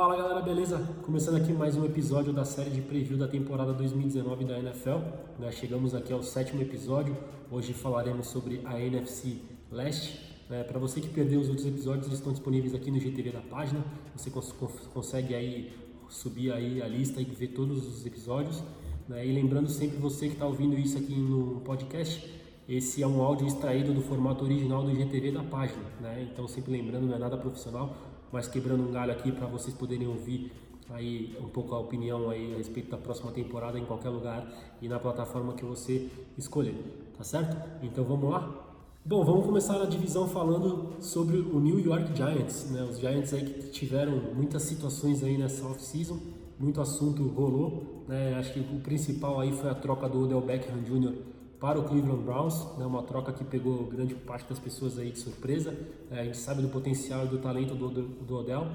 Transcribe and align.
Fala 0.00 0.16
galera, 0.16 0.40
beleza? 0.40 0.78
Começando 1.04 1.36
aqui 1.36 1.52
mais 1.52 1.76
um 1.76 1.84
episódio 1.84 2.32
da 2.32 2.42
série 2.42 2.70
de 2.70 2.80
preview 2.80 3.18
da 3.18 3.28
temporada 3.28 3.74
2019 3.74 4.46
da 4.46 4.58
NFL. 4.58 4.96
Nós 5.38 5.56
chegamos 5.56 5.94
aqui 5.94 6.10
ao 6.10 6.22
sétimo 6.22 6.62
episódio. 6.62 7.14
Hoje 7.50 7.74
falaremos 7.74 8.28
sobre 8.28 8.62
a 8.64 8.80
NFC 8.80 9.42
Leste. 9.70 10.18
É, 10.48 10.62
Para 10.62 10.78
você 10.78 11.02
que 11.02 11.08
perdeu 11.10 11.38
os 11.38 11.50
outros 11.50 11.66
episódios, 11.66 12.06
eles 12.06 12.18
estão 12.18 12.32
disponíveis 12.32 12.74
aqui 12.74 12.90
no 12.90 12.98
GTV 12.98 13.30
da 13.30 13.42
página. 13.42 13.84
Você 14.16 14.30
cons 14.30 14.54
consegue 14.94 15.34
aí 15.34 15.70
subir 16.08 16.50
aí 16.50 16.80
a 16.80 16.88
lista 16.88 17.20
e 17.20 17.24
ver 17.26 17.48
todos 17.48 17.86
os 17.86 18.06
episódios. 18.06 18.64
Né? 19.06 19.26
E 19.26 19.32
lembrando 19.34 19.68
sempre 19.68 19.98
você 19.98 20.28
que 20.28 20.32
está 20.32 20.46
ouvindo 20.46 20.78
isso 20.78 20.96
aqui 20.96 21.14
no 21.14 21.60
podcast, 21.60 22.26
esse 22.66 23.02
é 23.02 23.06
um 23.06 23.20
áudio 23.20 23.46
extraído 23.46 23.92
do 23.92 24.00
formato 24.00 24.46
original 24.46 24.82
do 24.82 24.94
GTV 24.94 25.32
da 25.32 25.42
página. 25.42 25.84
Né? 26.00 26.26
Então 26.32 26.48
sempre 26.48 26.72
lembrando, 26.72 27.06
não 27.06 27.14
é 27.14 27.18
nada 27.18 27.36
profissional, 27.36 27.94
mas 28.32 28.48
quebrando 28.48 28.82
um 28.82 28.92
galho 28.92 29.12
aqui 29.12 29.32
para 29.32 29.46
vocês 29.46 29.74
poderem 29.74 30.06
ouvir 30.06 30.52
aí 30.90 31.36
um 31.40 31.48
pouco 31.48 31.74
a 31.74 31.78
opinião 31.78 32.30
aí 32.30 32.54
a 32.54 32.56
respeito 32.56 32.90
da 32.90 32.98
próxima 32.98 33.30
temporada 33.30 33.78
em 33.78 33.84
qualquer 33.84 34.08
lugar 34.08 34.46
e 34.82 34.88
na 34.88 34.98
plataforma 34.98 35.54
que 35.54 35.64
você 35.64 36.08
escolher, 36.36 36.74
tá 37.16 37.24
certo? 37.24 37.56
Então 37.82 38.04
vamos 38.04 38.30
lá? 38.30 38.66
Bom, 39.04 39.24
vamos 39.24 39.46
começar 39.46 39.80
a 39.80 39.86
divisão 39.86 40.28
falando 40.28 40.96
sobre 41.00 41.38
o 41.38 41.58
New 41.58 41.80
York 41.80 42.14
Giants, 42.14 42.70
né? 42.70 42.82
Os 42.82 42.98
Giants 42.98 43.32
aí 43.32 43.44
que 43.44 43.70
tiveram 43.70 44.12
muitas 44.34 44.62
situações 44.62 45.22
aí 45.24 45.38
nessa 45.38 45.66
off-season, 45.66 46.18
muito 46.58 46.80
assunto 46.80 47.26
rolou, 47.28 48.04
né? 48.06 48.34
Acho 48.34 48.52
que 48.52 48.60
o 48.60 48.80
principal 48.80 49.40
aí 49.40 49.52
foi 49.52 49.70
a 49.70 49.74
troca 49.74 50.08
do 50.08 50.24
Odell 50.24 50.42
Beckham 50.42 50.82
Jr. 50.82 51.14
para 51.60 51.78
o 51.78 51.84
Cleveland 51.84 52.22
Browns, 52.22 52.66
né? 52.78 52.86
Uma 52.86 53.02
troca 53.02 53.32
que 53.32 53.44
pegou 53.44 53.84
grande 53.84 54.14
parte 54.14 54.48
das 54.48 54.58
pessoas 54.58 54.98
aí 54.98 55.12
de 55.12 55.18
surpresa. 55.18 55.76
É, 56.10 56.20
a 56.20 56.24
gente 56.24 56.38
sabe 56.38 56.62
do 56.62 56.68
potencial 56.68 57.26
e 57.26 57.28
do 57.28 57.38
talento 57.38 57.74
do, 57.74 57.90
do 57.90 58.36
Odell. 58.36 58.66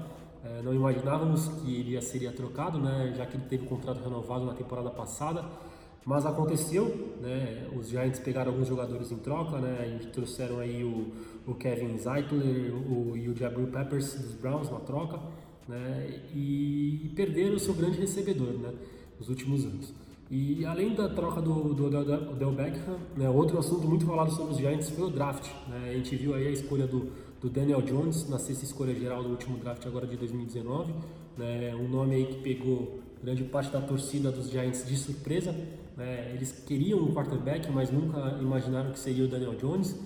É, 0.44 0.62
não 0.62 0.72
imaginávamos 0.72 1.48
que 1.48 1.80
ele 1.80 1.90
ia 1.90 2.00
seria 2.00 2.30
trocado, 2.30 2.78
né? 2.78 3.12
Já 3.16 3.26
que 3.26 3.36
ele 3.36 3.46
teve 3.46 3.66
o 3.66 3.68
contrato 3.68 4.02
renovado 4.02 4.46
na 4.46 4.54
temporada 4.54 4.90
passada. 4.90 5.44
Mas 6.04 6.24
aconteceu, 6.24 7.16
né? 7.20 7.68
Os 7.76 7.88
Giants 7.88 8.20
pegaram 8.20 8.52
alguns 8.52 8.68
jogadores 8.68 9.10
em 9.10 9.16
troca, 9.16 9.58
né? 9.58 9.78
A 9.80 9.88
gente 9.88 10.06
trouxeram 10.12 10.60
aí 10.60 10.84
o, 10.84 11.12
o 11.44 11.54
Kevin 11.56 11.98
Zeitler 11.98 12.72
o, 12.72 13.16
e 13.16 13.28
o 13.28 13.34
Jabril 13.36 13.66
Peppers 13.66 14.14
dos 14.14 14.34
Browns 14.34 14.70
na 14.70 14.78
troca, 14.78 15.18
né? 15.66 16.22
E, 16.32 17.06
e 17.06 17.12
perderam 17.16 17.56
o 17.56 17.58
seu 17.58 17.74
grande 17.74 17.98
recebedor, 17.98 18.52
né? 18.52 18.72
Nos 19.18 19.28
últimos 19.28 19.64
anos. 19.64 20.05
E 20.30 20.64
além 20.64 20.94
da 20.94 21.08
troca 21.08 21.40
do, 21.40 21.72
do, 21.72 21.88
do, 21.88 22.04
do 22.04 22.34
Del 22.34 22.52
Beckham, 22.52 22.98
né? 23.16 23.30
Outro 23.30 23.58
assunto 23.58 23.86
muito 23.86 24.04
falado 24.04 24.32
sobre 24.32 24.54
os 24.54 24.58
Giants 24.58 24.90
foi 24.90 25.06
o 25.06 25.10
draft, 25.10 25.48
né? 25.68 25.90
A 25.90 25.92
gente 25.92 26.16
viu 26.16 26.34
aí 26.34 26.48
a 26.48 26.50
escolha 26.50 26.86
do, 26.86 27.12
do 27.40 27.48
Daniel 27.48 27.80
Jones 27.82 28.28
na 28.28 28.38
sexta 28.38 28.64
escolha 28.64 28.94
geral 28.94 29.22
do 29.22 29.30
último 29.30 29.56
draft 29.58 29.86
agora 29.86 30.06
de 30.06 30.16
2019, 30.16 30.92
né? 31.38 31.74
Um 31.76 31.88
nome 31.88 32.16
aí 32.16 32.26
que 32.26 32.42
pegou 32.42 33.00
grande 33.22 33.44
parte 33.44 33.70
da 33.70 33.80
torcida 33.80 34.32
dos 34.32 34.50
Giants 34.50 34.86
de 34.86 34.96
surpresa. 34.96 35.52
Né? 35.96 36.32
Eles 36.34 36.52
queriam 36.52 36.98
um 37.00 37.14
quarterback, 37.14 37.70
mas 37.70 37.90
nunca 37.90 38.38
imaginaram 38.40 38.92
que 38.92 38.98
seria 38.98 39.24
o 39.24 39.28
Daniel 39.28 39.54
Jones. 39.54 39.96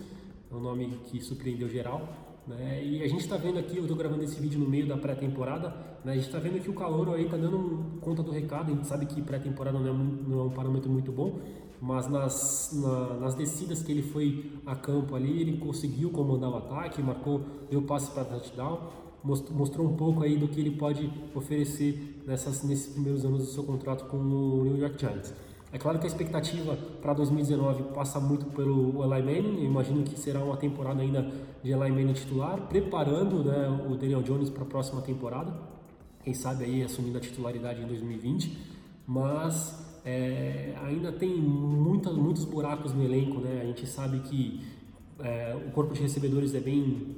É 0.51 0.55
um 0.55 0.61
nome 0.61 0.98
que 1.07 1.21
surpreendeu 1.21 1.69
geral. 1.69 2.30
Né? 2.46 2.83
E 2.84 3.02
a 3.02 3.06
gente 3.06 3.20
está 3.20 3.36
vendo 3.36 3.58
aqui, 3.58 3.77
eu 3.77 3.83
estou 3.83 3.96
gravando 3.96 4.22
esse 4.24 4.41
vídeo 4.41 4.58
no 4.58 4.69
meio 4.69 4.86
da 4.86 4.96
pré-temporada, 4.96 5.69
né? 6.05 6.12
a 6.12 6.14
gente 6.14 6.27
está 6.27 6.38
vendo 6.38 6.60
que 6.60 6.70
o 6.70 6.74
calor 6.74 7.14
aí 7.14 7.24
está 7.24 7.36
dando 7.36 8.00
conta 8.00 8.22
do 8.22 8.30
recado. 8.30 8.72
A 8.72 8.74
gente 8.74 8.86
sabe 8.86 9.06
que 9.06 9.22
pré-temporada 9.22 9.78
não, 9.78 9.88
é 9.88 9.92
não, 10.28 10.41
é 10.41 10.42
um 10.44 10.50
parâmetro 10.50 10.91
muito 10.91 11.12
bom, 11.12 11.38
mas 11.80 12.08
nas, 12.08 12.70
na, 12.74 13.14
nas 13.20 13.34
descidas 13.34 13.83
que 13.83 13.92
ele 13.92 14.02
foi 14.02 14.52
a 14.66 14.74
campo 14.74 15.14
ali, 15.14 15.41
ele 15.41 15.58
conseguiu 15.58 16.11
comandar 16.11 16.50
o 16.50 16.56
ataque, 16.56 17.02
marcou, 17.02 17.42
deu 17.70 17.83
passe 17.83 18.11
para 18.11 18.24
touchdown 18.24 19.00
mostrou 19.22 19.86
um 19.86 19.96
pouco 19.96 20.22
aí 20.22 20.38
do 20.38 20.48
que 20.48 20.61
ele 20.61 20.70
pode 20.70 21.11
oferecer 21.34 22.22
nessas, 22.27 22.62
nesses 22.62 22.92
primeiros 22.92 23.24
anos 23.24 23.40
do 23.40 23.52
seu 23.52 23.64
contrato 23.64 24.06
com 24.06 24.17
o 24.17 24.64
New 24.64 24.79
York 24.79 24.98
Giants. 24.98 25.34
É 25.73 25.79
claro 25.79 25.98
que 26.01 26.05
a 26.05 26.08
expectativa 26.08 26.77
para 27.01 27.14
2019 27.14 27.95
passa 27.95 28.19
muito 28.19 28.47
pelo 28.47 29.05
Eli 29.05 29.23
Manning, 29.23 29.58
eu 29.58 29.64
imagino 29.67 30.03
que 30.03 30.19
será 30.19 30.42
uma 30.42 30.57
temporada 30.57 31.01
ainda 31.01 31.31
de 31.63 31.70
Eli 31.70 31.91
Manning 31.91 32.13
titular, 32.13 32.61
preparando 32.63 33.45
né, 33.45 33.69
o 33.89 33.95
Daniel 33.95 34.23
Jones 34.23 34.51
para 34.51 34.64
a 34.64 34.67
próxima 34.67 35.01
temporada, 35.01 35.53
quem 36.25 36.35
sabe 36.35 36.64
aí 36.64 36.83
assumindo 36.83 37.19
a 37.19 37.20
titularidade 37.20 37.80
em 37.80 37.86
2020, 37.86 38.59
mas 39.07 40.01
é, 40.05 40.75
ainda 40.83 41.13
tem 41.13 41.36
muita, 41.36 42.11
muitos 42.11 42.45
buracos 42.45 42.92
no 42.92 43.05
elenco, 43.05 43.41
né? 43.41 43.61
a 43.63 43.67
gente 43.67 43.86
sabe 43.86 44.19
que 44.20 44.61
é, 45.20 45.55
o 45.55 45.70
corpo 45.70 45.95
de 45.95 46.01
recebedores 46.01 46.55
é 46.55 46.61
bem 46.61 47.17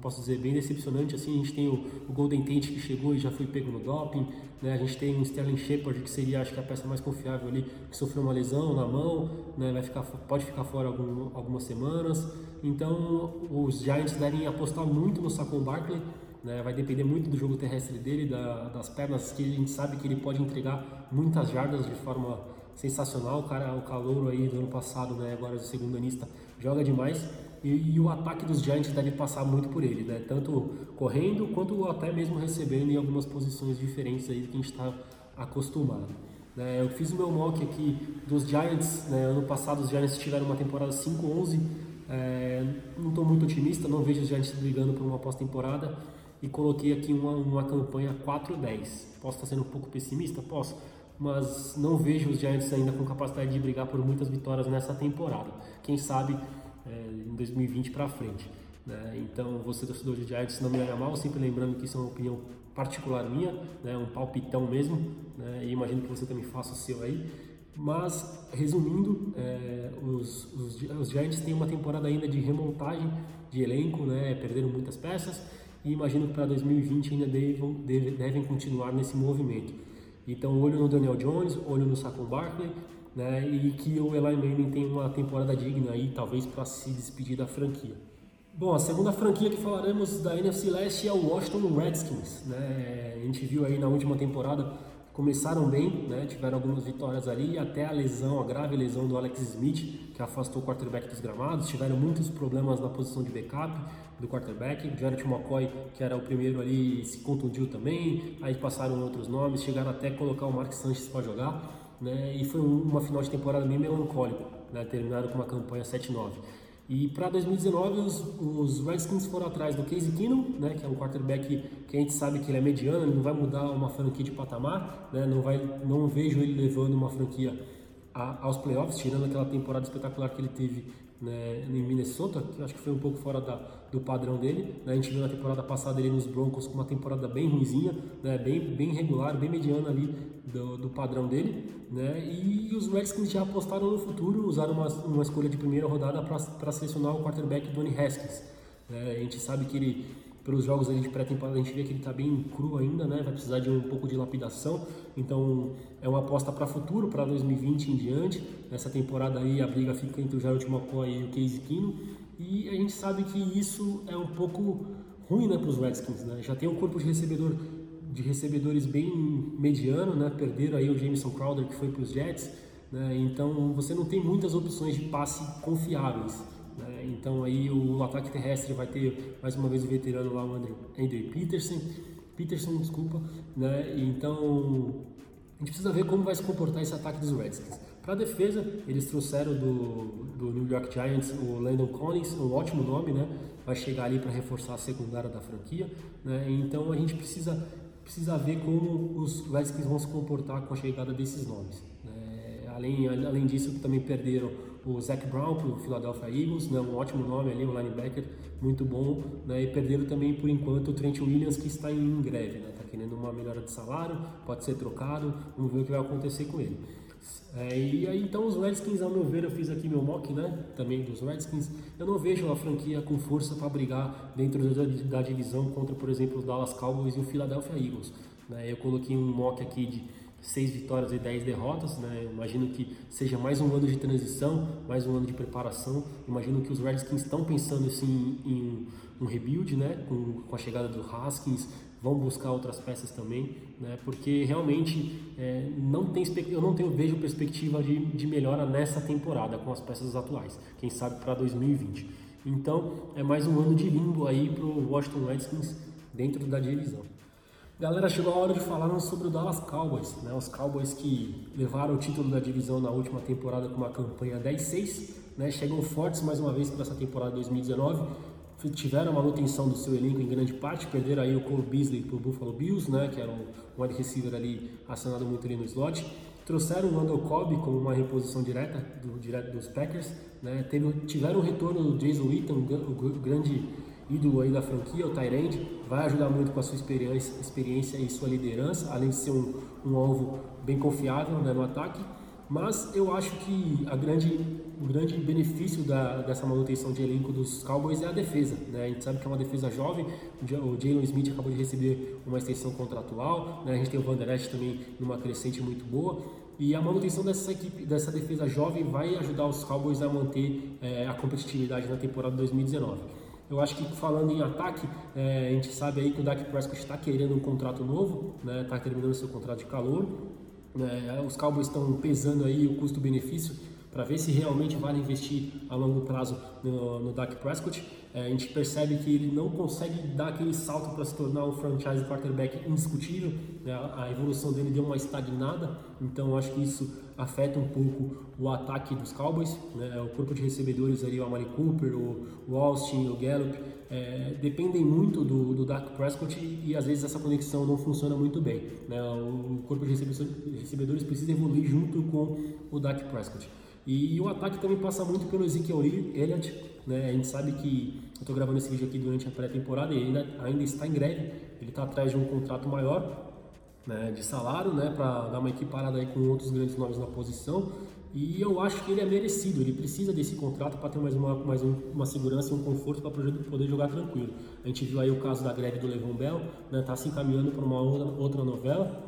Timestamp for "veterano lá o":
179.88-180.54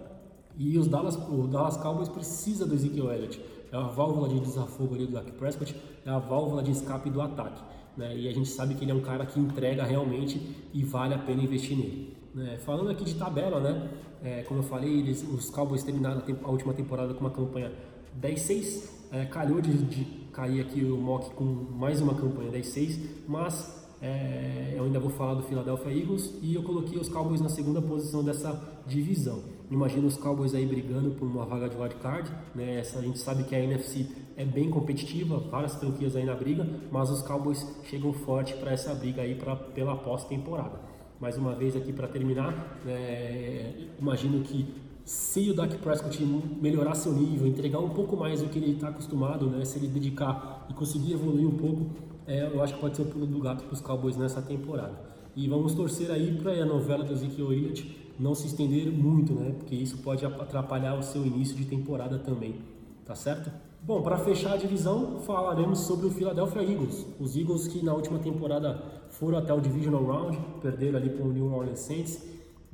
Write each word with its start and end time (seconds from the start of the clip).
E 0.59 0.77
os 0.77 0.87
Dallas, 0.87 1.17
o 1.17 1.47
Dallas 1.47 1.79
Cowboys 1.79 2.09
precisa 2.11 2.67
do 2.67 2.75
Ezekiel 2.75 3.11
Elliott 3.11 3.41
é 3.73 3.77
a 3.77 3.83
válvula 3.83 4.29
de 4.29 4.41
desafogo 4.41 4.95
ali 4.95 5.07
do 5.07 5.13
Dak 5.13 5.31
Prescott, 5.33 5.75
é 6.05 6.11
a 6.11 6.19
válvula 6.19 6.63
de 6.63 6.73
escape 6.73 7.11
do 7.11 7.21
ataque. 7.21 7.63
Né? 7.97 8.17
E 8.17 8.29
a 8.29 8.33
gente 8.33 8.49
sabe 8.49 8.75
que 8.75 8.85
ele 8.85 8.91
é 8.91 8.95
um 8.95 9.01
cara 9.01 9.27
que 9.27 9.39
entrega 9.39 9.85
realmente 9.85 10.41
e 10.73 10.83
vale 10.85 11.15
a 11.15 11.19
pena 11.19 11.43
investir 11.43 11.77
nele. 11.77 12.17
Né? 12.35 12.59
Falando 12.59 12.91
aqui 12.91 13.05
de 13.05 13.15
tabela, 13.15 13.61
né? 13.61 13.91
É, 14.23 14.43
como 14.43 14.61
eu 14.61 14.65
falei, 14.65 15.01
eles, 15.01 15.23
os 15.23 15.51
Cowboys 15.51 15.83
terminaram 15.83 16.21
a, 16.21 16.47
a, 16.47 16.51
última 16.51 16.75
temporada 16.75 17.15
com 17.15 17.21
uma 17.21 17.31
campanha 17.31 17.73
10-6. 18.21 19.01
É, 19.13 19.25
calhou 19.25 19.61
de, 19.61 19.73
de, 19.73 20.21
cair 20.33 20.61
aqui 20.61 20.85
o 20.85 20.97
mock 20.97 21.31
com 21.35 21.45
mais 21.45 22.01
uma 22.01 22.15
campanha 22.15 22.53
10-6, 22.53 23.01
mas 23.27 23.89
é, 24.01 24.75
eu 24.77 24.85
ainda 24.85 25.01
vou 25.01 25.11
falar 25.11 25.35
do 25.35 25.43
Philadelphia 25.43 25.93
Eagles 25.93 26.39
e 26.41 26.55
eu 26.55 26.63
coloquei 26.63 26.97
os 26.97 27.09
Cowboys 27.09 27.41
na 27.41 27.49
segunda 27.49 27.83
posição 27.83 28.23
dessa 28.23 28.83
divisão. 28.87 29.43
Imagina 29.71 30.09
os 30.09 30.17
Cowboys 30.17 30.53
aí 30.53 30.67
brigando 30.67 31.13
por 31.13 31.27
uma 31.27 31.47
vaga 31.47 31.69
de 31.69 31.77
wildcard, 31.77 32.29
né? 32.55 32.81
Essa, 32.81 32.99
a 32.99 33.03
gente 33.03 33.21
sabe 33.21 33.45
que 33.45 33.55
a 33.55 33.61
NFC 33.61 34.07
é 34.37 34.45
bem 34.45 34.69
competitiva, 34.69 35.39
várias 35.39 35.77
franquias 35.77 36.17
aí 36.17 36.25
na 36.25 36.35
briga, 36.35 36.67
mas 36.91 37.09
os 37.09 37.23
Cowboys 37.23 37.65
chegam 37.85 38.13
forte 38.13 38.55
para 38.55 38.73
essa 38.73 38.93
briga 38.95 39.23
aí 39.23 39.37
pra, 39.37 39.55
pela 39.55 39.97
pós-temporada. 39.97 40.81
Mais 41.21 41.37
uma 41.37 41.55
vez 41.55 41.77
aqui 41.77 41.93
para 41.93 42.09
terminar, 42.09 42.81
né? 42.85 43.89
imagino 44.01 44.43
que 44.43 44.67
se 45.05 45.51
o 45.51 45.55
Dak 45.55 45.77
Prescott 45.79 46.21
melhorar 46.61 46.95
seu 46.95 47.13
nível, 47.13 47.47
entregar 47.47 47.79
um 47.79 47.91
pouco 47.91 48.17
mais 48.17 48.43
do 48.43 48.49
que 48.49 48.59
ele 48.59 48.73
está 48.73 48.89
acostumado, 48.89 49.47
né? 49.47 49.65
Se 49.65 49.79
ele 49.79 49.87
dedicar 49.87 50.67
e 50.69 50.75
conseguir 50.75 51.13
evoluir 51.13 51.47
um 51.47 51.57
pouco, 51.57 51.91
é, 52.27 52.47
eu 52.47 52.63
acho 52.63 52.75
que 52.75 52.81
pode 52.81 52.97
ser 52.97 53.03
o 53.03 53.07
pulo 53.07 53.27
do 53.27 53.39
gato 53.39 53.65
para 53.65 53.75
os 53.75 53.81
Cowboys 53.81 54.17
nessa 54.17 54.43
temporada. 54.43 54.99
E 55.37 55.49
vamos 55.49 55.75
torcer 55.75 56.11
aí 56.11 56.39
para 56.43 56.53
a 56.53 56.65
novela 56.65 57.05
do 57.05 57.13
Ezekiel 57.13 57.53
Elliott 57.53 58.00
não 58.21 58.35
se 58.35 58.47
estender 58.47 58.93
muito, 58.93 59.33
né? 59.33 59.55
Porque 59.57 59.75
isso 59.75 59.99
pode 59.99 60.25
atrapalhar 60.27 60.95
o 60.95 61.03
seu 61.03 61.25
início 61.25 61.57
de 61.57 61.65
temporada 61.65 62.19
também, 62.19 62.57
tá 63.07 63.15
certo? 63.15 63.51
Bom, 63.83 64.03
para 64.03 64.19
fechar 64.19 64.53
a 64.53 64.57
divisão, 64.59 65.21
falaremos 65.21 65.81
sobre 65.81 66.07
o 66.07 66.11
Philadelphia 66.11 66.61
Eagles. 66.61 67.07
Os 67.19 67.35
Eagles 67.35 67.67
que 67.67 67.83
na 67.83 67.95
última 67.95 68.19
temporada 68.19 68.83
foram 69.09 69.39
até 69.39 69.55
o 69.55 69.61
Divisional 69.61 70.05
Round, 70.05 70.39
perderam 70.61 70.99
ali 70.99 71.09
para 71.09 71.25
o 71.25 71.33
New 71.33 71.51
Orleans 71.51 71.79
Saints. 71.79 72.23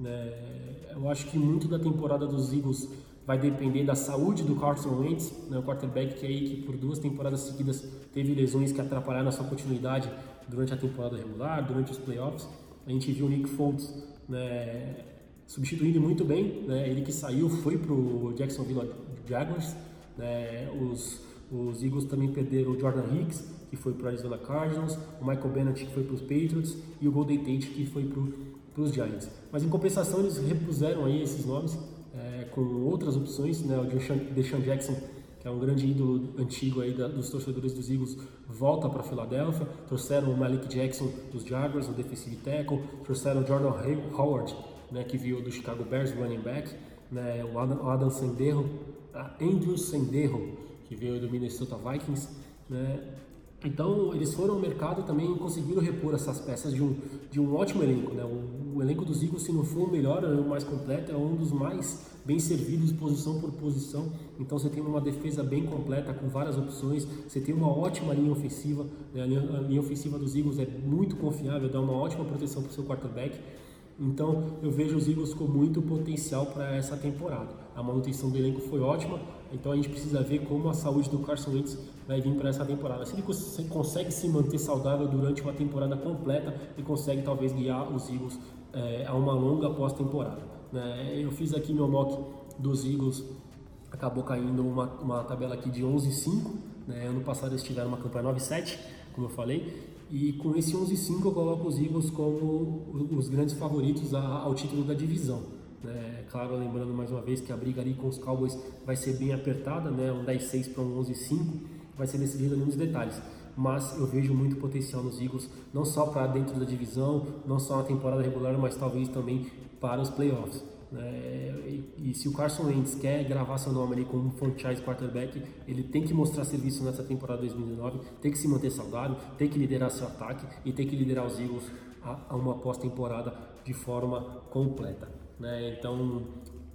É, 0.04 0.92
eu 0.96 1.08
acho 1.08 1.26
que 1.26 1.38
muito 1.38 1.68
da 1.68 1.78
temporada 1.78 2.26
dos 2.26 2.52
Eagles 2.52 2.88
vai 3.24 3.38
depender 3.38 3.84
da 3.84 3.94
saúde 3.94 4.42
do 4.42 4.56
Carson 4.56 5.00
Wentz, 5.00 5.32
né, 5.48 5.58
o 5.58 5.62
quarterback 5.62 6.14
que 6.14 6.26
aí 6.26 6.48
que 6.48 6.62
por 6.62 6.76
duas 6.76 6.98
temporadas 6.98 7.40
seguidas 7.40 7.88
teve 8.12 8.34
lesões 8.34 8.72
que 8.72 8.80
atrapalharam 8.80 9.28
a 9.28 9.32
sua 9.32 9.46
continuidade 9.46 10.10
durante 10.48 10.74
a 10.74 10.76
temporada 10.76 11.16
regular, 11.16 11.64
durante 11.64 11.92
os 11.92 11.98
playoffs. 11.98 12.48
A 12.84 12.90
gente 12.90 13.12
viu 13.12 13.26
o 13.26 13.28
Nick 13.28 13.48
Foles 13.48 13.92
né, 14.28 15.15
substituindo 15.46 16.00
muito 16.00 16.24
bem, 16.24 16.62
né, 16.66 16.88
ele 16.88 17.02
que 17.02 17.12
saiu 17.12 17.48
foi 17.48 17.78
para 17.78 17.92
o 17.92 18.32
Jacksonville 18.36 18.90
Jaguars. 19.28 19.74
Né, 20.16 20.70
os, 20.80 21.20
os 21.50 21.82
Eagles 21.82 22.04
também 22.04 22.32
perderam 22.32 22.72
o 22.72 22.78
Jordan 22.78 23.04
Hicks, 23.14 23.44
que 23.70 23.76
foi 23.76 23.92
para 23.92 24.06
o 24.06 24.08
Arizona 24.08 24.38
Cardinals, 24.38 24.98
o 25.20 25.24
Michael 25.24 25.48
Bennett, 25.50 25.84
que 25.84 25.92
foi 25.92 26.02
para 26.02 26.14
os 26.14 26.20
Patriots, 26.20 26.76
e 27.00 27.08
o 27.08 27.12
Golden 27.12 27.38
Tate, 27.38 27.68
que 27.70 27.86
foi 27.86 28.04
para 28.04 28.82
os 28.82 28.92
Giants. 28.92 29.28
Mas 29.50 29.64
em 29.64 29.68
compensação, 29.68 30.20
eles 30.20 30.38
repuseram 30.38 31.04
aí 31.04 31.22
esses 31.22 31.44
nomes 31.44 31.78
é, 32.14 32.44
com 32.44 32.60
outras 32.84 33.16
opções, 33.16 33.62
né? 33.62 33.78
O 33.78 33.84
Deshaun 34.34 34.60
Jackson, 34.60 34.96
que 35.40 35.46
é 35.46 35.50
um 35.50 35.58
grande 35.58 35.86
ídolo 35.86 36.34
antigo 36.38 36.80
aí 36.80 36.92
da, 36.92 37.08
dos 37.08 37.28
torcedores 37.30 37.72
dos 37.72 37.90
Eagles, 37.90 38.16
volta 38.48 38.88
para 38.88 39.02
Filadélfia. 39.02 39.66
Trouxeram 39.86 40.32
o 40.32 40.36
Malik 40.36 40.68
Jackson 40.68 41.10
dos 41.32 41.44
Jaguars, 41.44 41.88
o 41.88 41.92
defensive 41.92 42.36
tackle. 42.36 42.80
Trouxeram 43.04 43.42
o 43.42 43.46
Jordan 43.46 43.72
Howard, 44.16 44.54
né? 44.90 45.04
Que 45.04 45.16
veio 45.16 45.42
do 45.42 45.50
Chicago 45.50 45.84
Bears, 45.84 46.12
running 46.12 46.40
back. 46.40 46.74
Né? 47.10 47.44
O 47.44 47.58
Adam, 47.58 47.88
Adam 47.88 48.10
Senderro, 48.10 48.68
Andrew 49.40 49.76
Senderro, 49.76 50.56
que 50.88 50.94
veio 50.94 51.20
do 51.20 51.30
Minnesota 51.30 51.76
Vikings. 51.76 52.28
Né? 52.68 53.00
Então, 53.64 54.14
eles 54.14 54.34
foram 54.34 54.54
ao 54.54 54.60
mercado 54.60 55.00
e 55.00 55.04
também 55.04 55.34
conseguiram 55.34 55.80
repor 55.80 56.14
essas 56.14 56.40
peças 56.40 56.74
de 56.74 56.82
um, 56.82 56.94
de 57.30 57.40
um 57.40 57.54
ótimo 57.56 57.82
elenco. 57.82 58.14
Né? 58.14 58.22
O, 58.22 58.76
o 58.78 58.82
elenco 58.82 59.04
dos 59.04 59.22
Eagles, 59.22 59.42
se 59.42 59.52
não 59.52 59.64
for 59.64 59.88
o 59.88 59.90
melhor, 59.90 60.22
é 60.22 60.28
o 60.28 60.46
mais 60.46 60.62
completo, 60.62 61.10
é 61.10 61.16
um 61.16 61.34
dos 61.34 61.50
mais 61.50 62.06
bem 62.24 62.38
servidos, 62.38 62.92
posição 62.92 63.40
por 63.40 63.50
posição. 63.52 64.12
Então, 64.38 64.58
você 64.58 64.68
tem 64.68 64.82
uma 64.82 65.00
defesa 65.00 65.42
bem 65.42 65.64
completa, 65.64 66.12
com 66.12 66.28
várias 66.28 66.58
opções. 66.58 67.06
Você 67.26 67.40
tem 67.40 67.54
uma 67.54 67.68
ótima 67.68 68.12
linha 68.12 68.30
ofensiva. 68.30 68.86
Né? 69.14 69.22
A, 69.22 69.26
linha, 69.26 69.40
a 69.40 69.60
linha 69.62 69.80
ofensiva 69.80 70.18
dos 70.18 70.36
Eagles 70.36 70.58
é 70.58 70.66
muito 70.66 71.16
confiável, 71.16 71.68
dá 71.68 71.80
uma 71.80 71.94
ótima 71.94 72.24
proteção 72.24 72.62
para 72.62 72.70
o 72.70 72.74
seu 72.74 72.84
quarterback. 72.84 73.38
Então 73.98 74.58
eu 74.62 74.70
vejo 74.70 74.96
os 74.96 75.08
Eagles 75.08 75.32
com 75.32 75.44
muito 75.44 75.80
potencial 75.80 76.46
para 76.46 76.76
essa 76.76 76.96
temporada. 76.96 77.48
A 77.74 77.82
manutenção 77.82 78.30
do 78.30 78.36
elenco 78.36 78.60
foi 78.60 78.80
ótima, 78.80 79.18
então 79.52 79.72
a 79.72 79.76
gente 79.76 79.88
precisa 79.88 80.22
ver 80.22 80.40
como 80.40 80.68
a 80.68 80.74
saúde 80.74 81.08
do 81.08 81.18
Carson 81.20 81.50
Wentz 81.50 81.78
vai 82.06 82.20
vir 82.20 82.34
para 82.34 82.50
essa 82.50 82.64
temporada. 82.64 83.06
Se 83.06 83.14
ele 83.14 83.68
consegue 83.68 84.12
se 84.12 84.28
manter 84.28 84.58
saudável 84.58 85.08
durante 85.08 85.40
uma 85.40 85.52
temporada 85.52 85.96
completa 85.96 86.54
e 86.76 86.82
consegue 86.82 87.22
talvez 87.22 87.52
guiar 87.52 87.90
os 87.90 88.08
Eagles 88.10 88.38
é, 88.72 89.06
a 89.06 89.14
uma 89.14 89.32
longa 89.32 89.70
pós-temporada. 89.70 90.42
Né? 90.70 91.14
Eu 91.16 91.30
fiz 91.30 91.54
aqui 91.54 91.72
meu 91.72 91.88
mock 91.88 92.22
dos 92.58 92.84
Eagles, 92.84 93.24
acabou 93.90 94.24
caindo 94.24 94.62
uma, 94.66 94.86
uma 95.00 95.24
tabela 95.24 95.54
aqui 95.54 95.70
de 95.70 95.82
11-5. 95.82 96.50
Né? 96.86 97.06
Ano 97.06 97.22
passado 97.22 97.52
eles 97.52 97.62
tiveram 97.62 97.88
uma 97.88 97.96
campanha 97.98 98.28
9-7, 98.34 98.78
como 99.14 99.26
eu 99.26 99.30
falei, 99.30 99.95
e 100.10 100.34
com 100.34 100.54
esse 100.56 100.72
11-5 100.72 101.24
eu 101.24 101.32
coloco 101.32 101.68
os 101.68 101.78
Eagles 101.78 102.10
como 102.10 102.86
os 103.10 103.28
grandes 103.28 103.54
favoritos 103.54 104.14
ao 104.14 104.54
título 104.54 104.84
da 104.84 104.94
divisão. 104.94 105.42
Né? 105.82 106.24
Claro, 106.30 106.56
lembrando 106.56 106.94
mais 106.94 107.10
uma 107.10 107.20
vez 107.20 107.40
que 107.40 107.52
a 107.52 107.56
briga 107.56 107.80
ali 107.80 107.94
com 107.94 108.08
os 108.08 108.18
Cowboys 108.18 108.56
vai 108.84 108.96
ser 108.96 109.16
bem 109.18 109.32
apertada, 109.32 109.90
né? 109.90 110.12
um 110.12 110.24
10-6 110.24 110.72
para 110.72 110.82
um 110.82 111.02
11-5, 111.02 111.38
vai 111.96 112.06
ser 112.06 112.18
decidido 112.18 112.54
ali 112.54 112.64
nos 112.64 112.76
detalhes. 112.76 113.20
Mas 113.56 113.96
eu 113.98 114.06
vejo 114.06 114.34
muito 114.34 114.56
potencial 114.56 115.02
nos 115.02 115.20
Eagles, 115.20 115.48
não 115.72 115.84
só 115.84 116.06
para 116.06 116.26
dentro 116.26 116.58
da 116.58 116.64
divisão, 116.64 117.26
não 117.46 117.58
só 117.58 117.78
na 117.78 117.84
temporada 117.84 118.22
regular, 118.22 118.56
mas 118.58 118.76
talvez 118.76 119.08
também 119.08 119.46
para 119.80 120.00
os 120.00 120.10
playoffs. 120.10 120.62
Né? 120.90 121.52
E, 121.66 122.10
e, 122.10 122.14
se 122.14 122.28
o 122.28 122.32
Carson 122.32 122.64
Wentz 122.64 122.94
quer 122.94 123.24
gravar 123.24 123.58
seu 123.58 123.72
nome 123.72 123.94
ali 123.94 124.04
como 124.04 124.30
franchise 124.30 124.80
quarterback, 124.82 125.42
ele 125.66 125.82
tem 125.82 126.02
que 126.02 126.14
mostrar 126.14 126.44
serviço 126.44 126.84
nessa 126.84 127.02
temporada 127.02 127.40
2019, 127.40 128.00
tem 128.20 128.30
que 128.30 128.38
se 128.38 128.46
manter 128.46 128.70
saudável, 128.70 129.16
tem 129.36 129.48
que 129.48 129.58
liderar 129.58 129.90
seu 129.90 130.06
ataque 130.06 130.46
e 130.64 130.72
tem 130.72 130.86
que 130.86 130.94
liderar 130.94 131.26
os 131.26 131.38
Eagles 131.38 131.70
a, 132.02 132.18
a 132.28 132.36
uma 132.36 132.54
pós-temporada 132.58 133.34
de 133.64 133.74
forma 133.74 134.20
completa. 134.50 135.08
Né? 135.40 135.76
Então, 135.78 136.22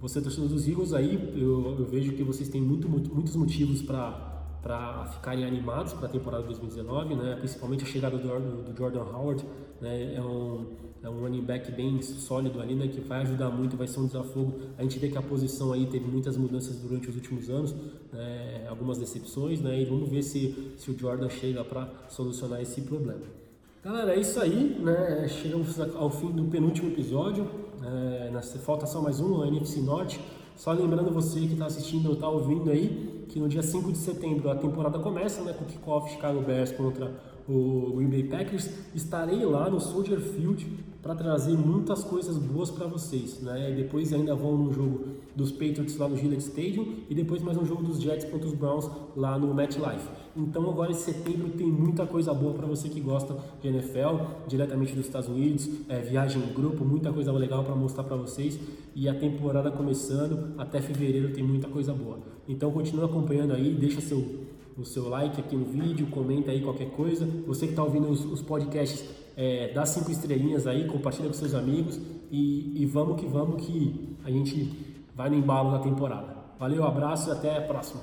você 0.00 0.20
torcedor 0.20 0.48
dos 0.48 0.68
Eagles 0.68 0.92
aí, 0.92 1.14
eu, 1.40 1.76
eu 1.78 1.86
vejo 1.86 2.12
que 2.12 2.22
vocês 2.22 2.48
têm 2.48 2.60
muito, 2.60 2.88
muito, 2.88 3.14
muitos 3.14 3.34
motivos 3.34 3.82
para 3.82 4.31
para 4.62 5.06
ficarem 5.06 5.44
animados 5.44 5.92
para 5.92 6.06
a 6.06 6.08
temporada 6.08 6.44
2019, 6.44 7.16
né? 7.16 7.36
principalmente 7.36 7.82
a 7.82 7.86
chegada 7.86 8.16
do, 8.16 8.62
do 8.62 8.76
Jordan 8.76 9.02
Howard, 9.02 9.44
né? 9.80 10.14
é, 10.14 10.20
um, 10.22 10.66
é 11.02 11.10
um 11.10 11.20
running 11.20 11.42
back 11.42 11.72
bem 11.72 12.00
sólido 12.00 12.60
ali, 12.60 12.76
né? 12.76 12.86
que 12.86 13.00
vai 13.00 13.22
ajudar 13.22 13.50
muito, 13.50 13.76
vai 13.76 13.88
ser 13.88 13.98
um 13.98 14.06
desafogo. 14.06 14.60
A 14.78 14.82
gente 14.82 15.00
vê 15.00 15.08
que 15.08 15.18
a 15.18 15.22
posição 15.22 15.72
aí 15.72 15.86
teve 15.86 16.06
muitas 16.06 16.36
mudanças 16.36 16.76
durante 16.76 17.08
os 17.08 17.16
últimos 17.16 17.50
anos, 17.50 17.74
né? 18.12 18.66
algumas 18.68 18.98
decepções, 18.98 19.60
né? 19.60 19.80
e 19.80 19.84
vamos 19.84 20.08
ver 20.08 20.22
se, 20.22 20.74
se 20.78 20.90
o 20.92 20.98
Jordan 20.98 21.28
chega 21.28 21.64
para 21.64 21.88
solucionar 22.08 22.60
esse 22.62 22.82
problema. 22.82 23.42
Galera, 23.84 24.14
é 24.14 24.20
isso 24.20 24.40
aí, 24.40 24.78
né? 24.80 25.26
chegamos 25.26 25.80
ao 25.80 26.08
fim 26.08 26.30
do 26.30 26.44
penúltimo 26.44 26.88
episódio, 26.88 27.48
é, 27.84 28.30
falta 28.60 28.86
só 28.86 29.02
mais 29.02 29.18
um 29.18 29.26
no 29.26 29.44
NFC 29.44 29.80
Norte. 29.80 30.20
Só 30.54 30.72
lembrando 30.72 31.10
você 31.10 31.40
que 31.40 31.54
está 31.54 31.66
assistindo 31.66 32.06
ou 32.06 32.14
está 32.14 32.28
ouvindo 32.28 32.70
aí, 32.70 33.21
que 33.32 33.40
no 33.40 33.48
dia 33.48 33.62
5 33.62 33.90
de 33.90 33.96
setembro 33.96 34.50
a 34.50 34.54
temporada 34.54 34.98
começa, 34.98 35.40
né, 35.42 35.54
com 35.54 35.64
o 35.64 35.66
kickoff 35.66 36.10
Chicago 36.10 36.42
Bears 36.42 36.70
contra 36.70 37.10
o 37.48 37.94
Green 37.96 38.10
Bay 38.10 38.24
Packers. 38.24 38.68
Estarei 38.94 39.42
lá 39.46 39.70
no 39.70 39.80
Soldier 39.80 40.20
Field 40.20 40.66
para 41.02 41.16
trazer 41.16 41.58
muitas 41.58 42.04
coisas 42.04 42.38
boas 42.38 42.70
para 42.70 42.86
vocês, 42.86 43.40
né? 43.40 43.72
E 43.72 43.74
depois 43.74 44.12
ainda 44.12 44.36
vão 44.36 44.56
no 44.56 44.72
jogo 44.72 45.04
dos 45.34 45.50
Patriots 45.50 45.96
lá 45.96 46.08
no 46.08 46.16
Gillette 46.16 46.44
Stadium 46.44 46.94
e 47.10 47.14
depois 47.14 47.42
mais 47.42 47.58
um 47.58 47.66
jogo 47.66 47.82
dos 47.82 48.00
Jets 48.00 48.24
contra 48.30 48.46
os 48.46 48.54
Browns 48.54 48.88
lá 49.16 49.36
no 49.36 49.52
MetLife. 49.52 50.08
Então 50.36 50.70
agora 50.70 50.92
em 50.92 50.94
setembro 50.94 51.50
tem 51.50 51.66
muita 51.66 52.06
coisa 52.06 52.32
boa 52.32 52.54
para 52.54 52.66
você 52.66 52.88
que 52.88 53.00
gosta 53.00 53.36
de 53.60 53.66
NFL, 53.66 54.46
diretamente 54.46 54.94
dos 54.94 55.04
Estados 55.04 55.28
Unidos, 55.28 55.68
é, 55.88 56.00
viagem 56.00 56.40
em 56.40 56.54
grupo, 56.54 56.84
muita 56.84 57.12
coisa 57.12 57.32
legal 57.32 57.64
para 57.64 57.74
mostrar 57.74 58.04
para 58.04 58.16
vocês 58.16 58.58
e 58.94 59.08
a 59.08 59.14
temporada 59.14 59.72
começando 59.72 60.54
até 60.56 60.80
fevereiro 60.80 61.32
tem 61.32 61.42
muita 61.42 61.66
coisa 61.66 61.92
boa. 61.92 62.20
Então 62.48 62.70
continue 62.70 63.04
acompanhando 63.04 63.54
aí, 63.54 63.74
deixa 63.74 64.00
seu 64.00 64.52
o 64.78 64.86
seu 64.86 65.08
like 65.10 65.38
aqui 65.38 65.54
no 65.54 65.66
vídeo, 65.66 66.06
comenta 66.06 66.50
aí 66.50 66.62
qualquer 66.62 66.90
coisa. 66.92 67.28
Você 67.46 67.66
que 67.66 67.72
está 67.72 67.84
ouvindo 67.84 68.08
os, 68.08 68.24
os 68.24 68.40
podcasts, 68.40 69.04
é, 69.36 69.72
dá 69.72 69.84
cinco 69.86 70.10
estrelinhas 70.10 70.66
aí, 70.66 70.86
compartilha 70.86 71.28
com 71.28 71.34
seus 71.34 71.54
amigos 71.54 71.98
e, 72.30 72.82
e 72.82 72.86
vamos 72.86 73.20
que 73.20 73.26
vamos 73.26 73.64
que 73.64 74.16
a 74.24 74.30
gente 74.30 75.04
vai 75.14 75.30
no 75.30 75.36
embalo 75.36 75.72
da 75.72 75.78
temporada. 75.78 76.36
Valeu, 76.58 76.84
abraço 76.84 77.28
e 77.28 77.32
até 77.32 77.56
a 77.56 77.62
próxima. 77.62 78.02